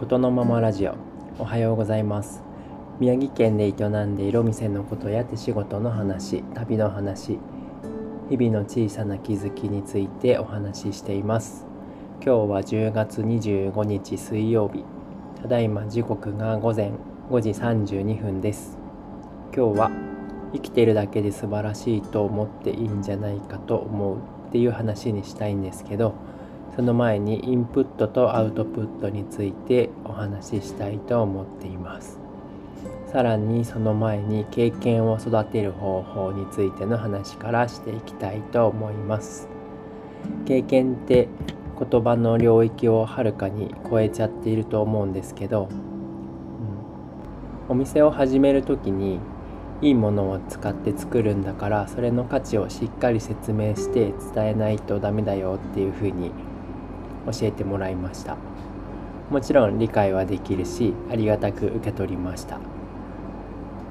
[0.00, 0.94] ことのままラジオ。
[1.38, 2.42] おはようございます。
[3.00, 3.72] 宮城県で営
[4.06, 7.38] んでいるお店のことや手仕事の話旅の話
[8.30, 11.66] 日々の小さな気づきについてお話ししています。
[12.24, 14.86] 今日は10月25日水曜日。
[15.42, 16.92] ただいま時刻が午前
[17.28, 18.78] 5時32分です。
[19.54, 19.90] 今日は
[20.54, 24.16] 生きてるだけで素晴らしいと思っていいんじゃないかと思う
[24.48, 26.14] っていう話にしたいんですけど
[26.76, 32.18] その前にインプットとアウトプットについてお話ししたいと思っています。
[33.12, 39.48] さらにその前に経験を育てる方法についての話からしていきたいと思います。
[40.46, 41.28] 経験って
[41.78, 45.68] 言葉の領域をはるかに超えちゃっていると思うんですけど、
[47.68, 49.18] うん、お店を始める時に
[49.82, 56.32] いいものを使って作るんだからそれの価値をしっかり説明して伝えないとダメだよっていうふうに
[57.26, 58.36] 教えてもらいました。
[59.30, 62.58] もちろん理解はできるしありがたく受け取りました。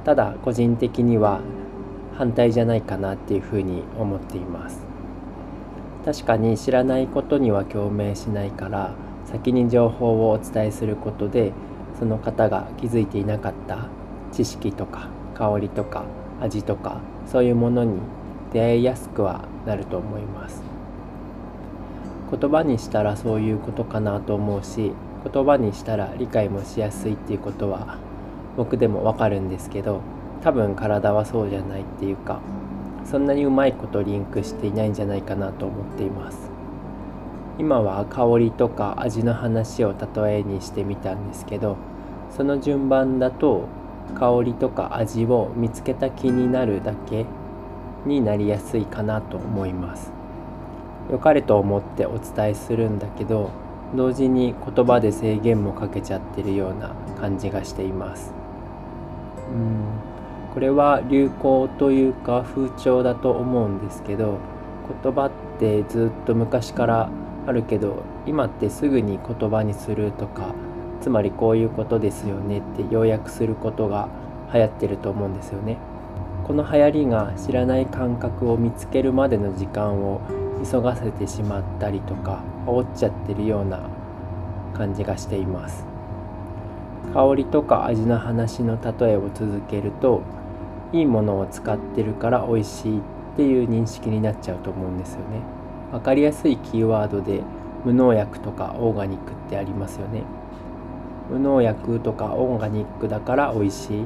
[0.03, 1.41] ただ個人的には
[2.17, 4.85] 反対じゃないかなっていうふうに思っています。
[6.03, 8.93] 確かに知らないことには共鳴しないから
[9.25, 11.51] 先に情報をお伝えすることで
[11.99, 13.89] その方が気づいていなかった
[14.31, 16.05] 知識とか香りとか
[16.41, 17.99] 味とかそういうものに
[18.53, 20.68] 出会いやすくはなると思います。
[22.31, 24.91] 言葉にしたらそういうことかなと思うし
[25.31, 27.97] 言葉にしたら理解もしやすいっていうことは
[28.55, 30.01] 僕でもわかるんですけど
[30.43, 32.39] 多分体はそうじゃないっていうか
[33.05, 36.51] そんなにうまいことリンクしていないんじゃないかなと思っています。
[37.57, 41.75] 今は香りとか味の話を例えにしてみたんですけど
[42.29, 43.67] その順番だと
[44.15, 47.25] 香りとか味を見つけた気になるだけ
[48.05, 50.18] になりやすいかなと思います。
[51.11, 53.49] 良かれと思ってお伝えするんだけど
[53.95, 58.33] 同時に言葉で制限もかけちゃってるような感じがしています。
[59.51, 60.09] うん。
[60.53, 64.37] これは流行というか風潮だと思うんですけど
[65.03, 67.09] 言葉ってずっと昔から
[67.47, 70.53] あるけど今ってすぐに言葉にするとか
[71.01, 74.09] つまりこういうことですよねって要約することが
[74.53, 75.77] 流行ってると思うんですよね。
[76.45, 80.19] この流行りが知らない感覚を見つけるまでの時間を
[80.63, 83.81] 急がせてしまったりとか煽っちゃってるような
[84.73, 85.85] 感じがしています。
[87.13, 90.21] 香りとか味の話の例えを続けると
[90.91, 93.01] いいものを使ってるから美味しいっ
[93.35, 95.41] ていう認識になっちゃうと思うんですよね。
[95.91, 97.41] 分かりやすいキーワードで
[97.83, 100.23] 無農薬とかオーガニックってありますよね。
[101.31, 104.05] 無農薬とかオーガニックだから美味しい。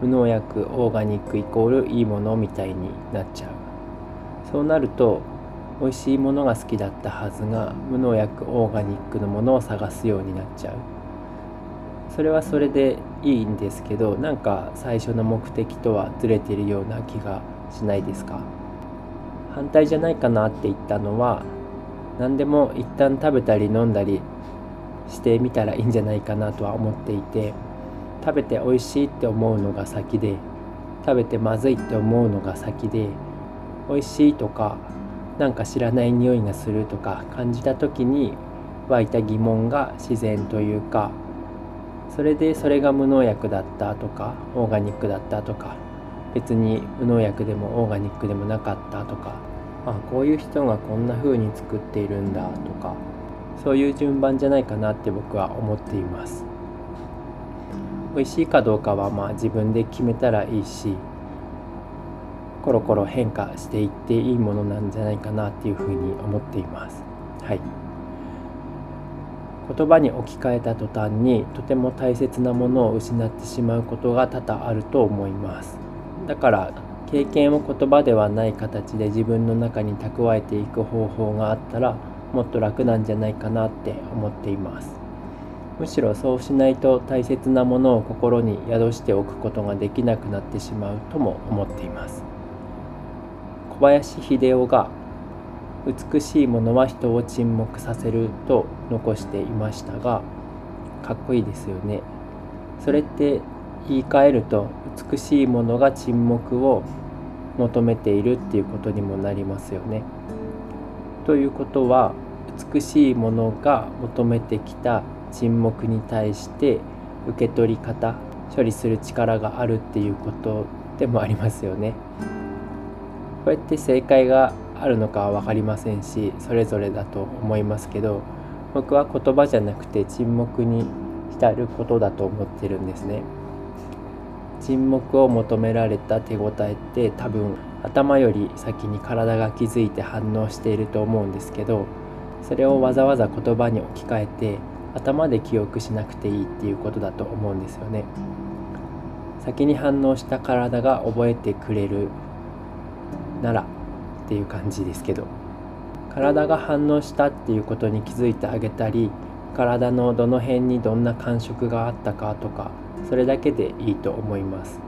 [0.00, 3.50] 無農薬オーガニックイコールいいものみたいになっちゃう。
[4.50, 5.20] そうなると
[5.80, 10.74] 美味しいものが好きだったはずが無農薬オーガニックのものを探すようになっちゃう。
[12.14, 18.40] それはそれでいいんですけどなんか最初の目的とはずれてるような気がしないですか？
[19.54, 21.42] 反対じゃないかなって言ったのは
[22.18, 24.22] 何でも一旦食べたり飲んだり
[25.08, 27.52] してみたらいいんじゃないかなとは思っていて
[28.24, 30.36] 食べて美味しいって思うのが先で
[31.04, 33.08] 食べてまずいって思うのが先で
[33.88, 34.78] 美味しいとか
[35.38, 38.34] なんか知らない匂いがするとか感じた時に
[38.88, 41.10] 湧いた疑問が自然というか
[42.14, 45.76] それでそれが無農薬だったとかオーガニックだったとか
[46.34, 49.34] 別に無農薬でもオーガニックでもなかったとか
[49.86, 52.94] あこういう人がこんな風に作っているんだとか
[53.62, 56.44] そういう順番じゃないかなって僕は思っています。
[58.14, 60.94] 美味しいかどうかはまあ自分で決めたらいいし
[62.66, 67.04] コロコロ変化していっていいものなんじゃないかなっていうふうに思っています。
[67.44, 67.60] はい、
[69.76, 75.78] 言葉に置き換えた途端にとても大切なものを失ってしまうことが多々あると思います。
[76.26, 76.72] だから
[77.06, 81.94] 経験を言葉ではない形で自分の中に蓄えていく方法があったら
[82.32, 84.90] もっと楽なんじゃないかなって思っています
[85.78, 92.25] むしろそうしないと大切なものを心に宿しておくことができなくなってしまうとも思っています
[93.78, 94.88] 小林秀夫が
[95.86, 100.22] 美しいものは人を沈黙させると残していましたが
[101.02, 102.02] かっこいいですよね
[102.84, 103.40] それって
[103.88, 104.68] 言い換えると
[105.10, 106.82] 美しいものが沈黙を
[107.58, 110.02] 求めているっていうことにもなりますよね。
[111.24, 112.12] ということは
[112.72, 115.02] 美しいものが求めてきた
[115.32, 116.80] 沈黙に対して
[117.28, 118.14] 受け取り方
[118.54, 120.66] 処理する力があるっていうこと
[120.98, 121.94] でもありますよね。
[123.46, 128.22] こうやって正解があるのかは分かりませんしそれぞれだと思いますけど
[128.74, 130.84] 僕は言葉じゃなくて沈黙に
[131.30, 133.22] 浸ることだと思ってるんですね。
[134.60, 137.54] 沈黙を求められた手応えって多分
[137.84, 141.86] 頭より先に体が気づいて反応していると思うんですけど
[142.42, 144.58] それをわざわざ言葉に置き換えて
[144.94, 148.02] 頭で記憶しなくていいっていうことだと思うんですよね。
[149.44, 152.08] 先に反応した体が覚えてくれる
[154.26, 155.26] っていう感じですけど。
[156.16, 159.10] 体が反応したっていうことに気づいてあげたり
[159.54, 162.70] 体のどの辺にどんな感触があったかとか
[163.10, 164.80] それだけでいいと思います。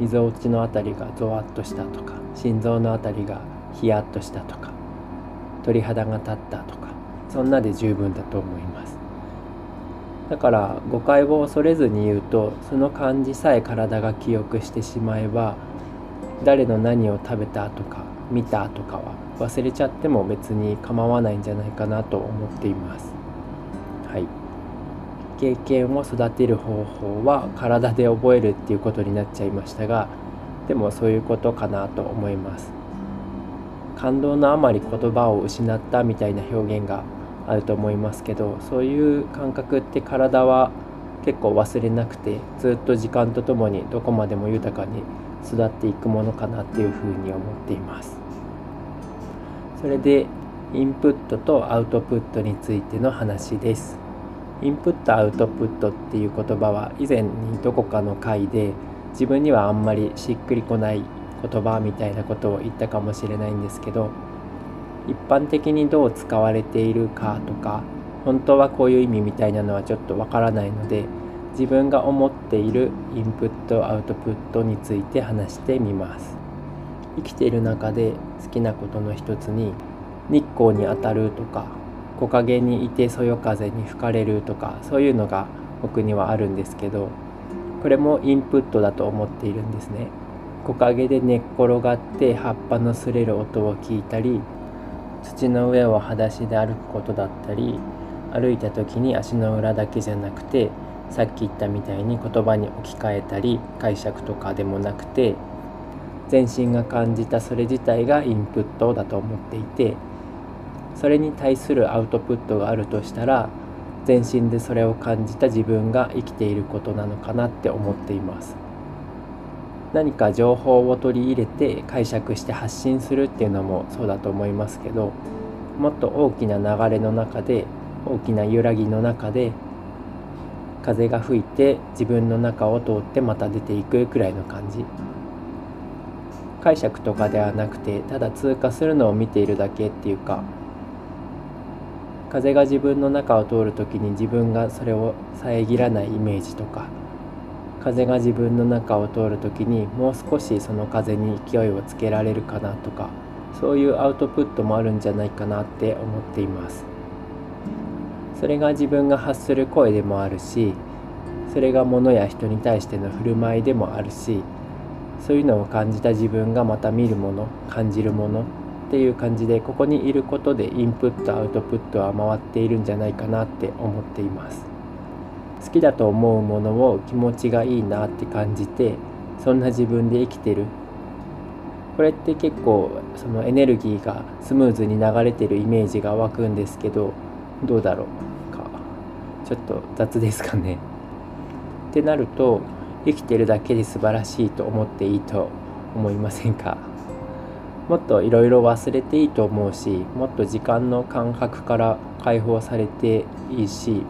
[0.00, 3.40] みぞおちの辺りがゾワッとしたとか心臓の辺りが
[3.74, 4.72] ヒヤッとしたとか
[5.62, 6.88] 鳥肌が立ったとか
[7.28, 8.98] そんなで十分だと思います。
[10.28, 15.54] だから誤解を恐れずに言うとその感じさえ体が記憶してしまえば
[16.42, 23.12] 誰の何を食べたとか見たとかは忘れちゃっても別に構わないんじゃないかなと思っています。
[24.08, 24.26] はい。
[25.38, 30.08] 経験を育てる方法は体で覚えるっていうことになっちゃいましたが
[30.66, 32.70] でもそういうことかなと思います。
[33.96, 37.02] 感動のあまり言葉を失ったみたいな表現が
[37.46, 40.70] あると思いますけどそういう感覚って体は
[41.24, 45.02] 結構忘れなくてずっと時間とともにどこまでも豊かに
[45.44, 48.16] 育っていくものかなっていうふうに思っています。
[49.80, 50.26] それで
[50.74, 53.96] インプットとアウトプットについての話です。
[54.62, 57.30] インプットアウトプットっていう言葉は以前に
[57.62, 58.72] どこかの回で
[59.12, 61.02] 自分にはあんまりしっくりこない
[61.42, 64.10] 言葉みたいなことを言ったかもしれないんですけど
[65.06, 67.82] 一般的にどう使われているかとか
[68.24, 71.04] 本当はこういう意味みたいなのはちょっとわからないので
[71.58, 76.36] 自分が思っているインプットアウトプットについて話してみます。
[77.16, 78.12] 生きている中で
[78.44, 79.72] 好きなことの一つに
[80.28, 81.64] 日光に当たるとか
[82.20, 85.46] 木陰にいてそよ風に吹かれるとかそういうのが
[85.80, 87.08] 僕にはあるんですけど
[87.82, 90.08] これもインプットだと思っているんですね。
[90.66, 94.40] 木陰で寝っ転がって葉っぱの擦れる音を聞いたり
[95.22, 97.78] 土の上を裸足で歩くことだったり
[98.32, 100.70] 歩いた時に足の裏だけじゃなくて
[101.10, 105.34] さっき言ったみたいに言葉に置き換えたり解釈とかでもなくて
[106.28, 109.96] 全身が感じたそれ自体がインプットだと思っていて
[110.96, 113.48] それに対するアウトプットがあるとしたら
[114.04, 118.66] 全身でそれを感じた自分が生きていることなのかなって思っています。
[119.92, 125.12] 何か情報を取り入れて解釈して発信するっていうのもそうだと思いますけど
[125.78, 127.64] もっと大きな流れの中で
[128.04, 129.52] 大きな揺らぎの中で
[130.86, 134.84] 風が吹いて自分の中を通ってまた出ていくくらいの感じ。
[136.62, 140.44] 解釈とかではなくてただ通過するのを見ているだけっていうか。
[142.30, 146.86] 風が自分の中を通る時に自分がそれを遮らないイメージとか。
[147.82, 153.10] 風が自分の中を通る時にもう少しその風に勢いをつけられるかなとか。
[153.60, 156.95] そういうアウトプットもあるんじゃないかなって思っています。
[158.40, 160.74] それが自分が発する声でもあるし
[161.52, 164.42] それが物や人に対しての振る舞いでもあるし
[165.26, 168.44] そういうのを感じた自分がまた見るもの感じるものっ
[168.90, 174.64] ていう感じでここにいることでインプットアウトプットは回っているんじゃないかなって思っています。
[175.64, 178.94] 好きだと思うものを気持ちがいいなって感じて
[179.42, 180.64] そんな自分で生きてる。
[181.96, 187.12] これって結構そのエネルギーがスムーズに流れてるイメージが湧くんですけど
[187.64, 188.06] どうだろ
[188.50, 188.64] うか。
[189.46, 190.78] ちょっと雑ですかね。
[191.90, 192.60] ってなると
[193.04, 195.48] 生きてるだけで素晴らしいと思っていいと
[195.94, 196.76] 思いませんか？
[197.88, 204.02] もっといろいろ忘れていいと思うしもっと時間の感覚から解放されていいし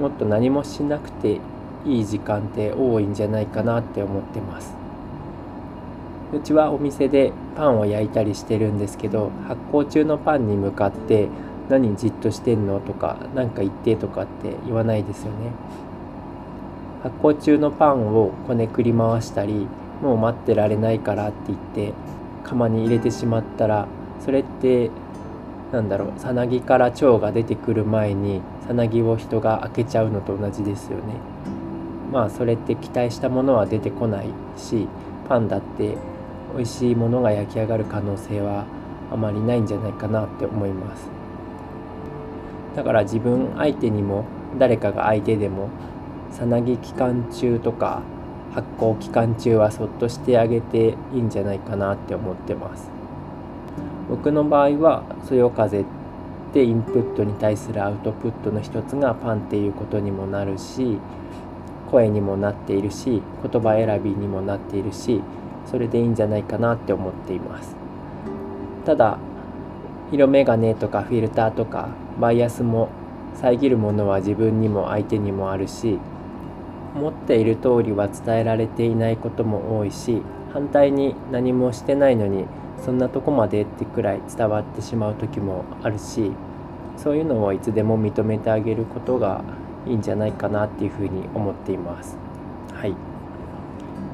[0.00, 1.38] もっと何もしなくて
[1.84, 4.74] いい時間って多いんじゃないかなって思ってます。
[6.32, 11.28] うちはお店でパンを焼いたりしてるんですけど発酵中のパンに向かって
[11.72, 12.80] 何じっとしてんの？
[12.80, 15.50] とか何か言ってとかって言わないですよね
[17.02, 19.66] 発酵中のパンをこねくり回したり
[20.02, 21.94] もう待ってられないからって言って
[22.44, 23.88] 釜に入れてしまったら
[24.20, 24.90] それって
[25.72, 31.14] なんだろうさなぎから腸が出てくる前にさなぎを人が開けちゃうのと同じですよね。
[32.12, 34.86] まあそれって期待したものは出てこないし
[35.26, 35.96] パンだって
[36.54, 38.66] 美味しいものが焼き上がる可能性は
[39.10, 41.21] あまりないんじゃないかなって思います。
[42.74, 44.24] だから自分相手にも
[44.58, 45.68] 誰かが相手でも
[46.30, 48.02] さなぎ期間中とか
[48.54, 52.90] 発酵期間中はそっとしてあげていいんじゃないかなって思ってます。
[54.08, 55.84] 僕の場合はそよ風っ
[56.52, 60.98] てインプットに対するアウトプットの一つがパンっていうことにもなるし
[61.90, 65.22] 声にもなっているし言葉選びにもなっているし
[65.64, 67.74] それでいいんじゃないかなって思っています。
[68.84, 69.18] ただ
[70.10, 71.88] 色眼鏡とかフィルターとか
[72.20, 72.88] バイアスも
[73.34, 75.98] 遮るものは自分にも相手にもあるし
[76.94, 82.46] 思っている通りは伝えられていないことも多いし反対に何もしてないのに
[82.84, 86.32] そんなとこまでってくらい伝わってしまう時もあるし
[86.96, 89.42] そういうのをいつでも認めてあげることが
[89.86, 92.16] いいんじゃないかなっていうふうに思っています。
[92.74, 92.94] はい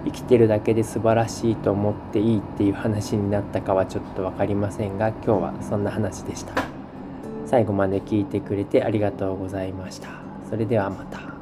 [0.04, 6.67] 生きてるだけで素晴らしいと思っていいっていう話になったかはちょっと分かりませんが今日はそんな話でした
[7.48, 10.08] 最後まで聞いてくれてありがとうございました。
[10.50, 11.37] それではまた。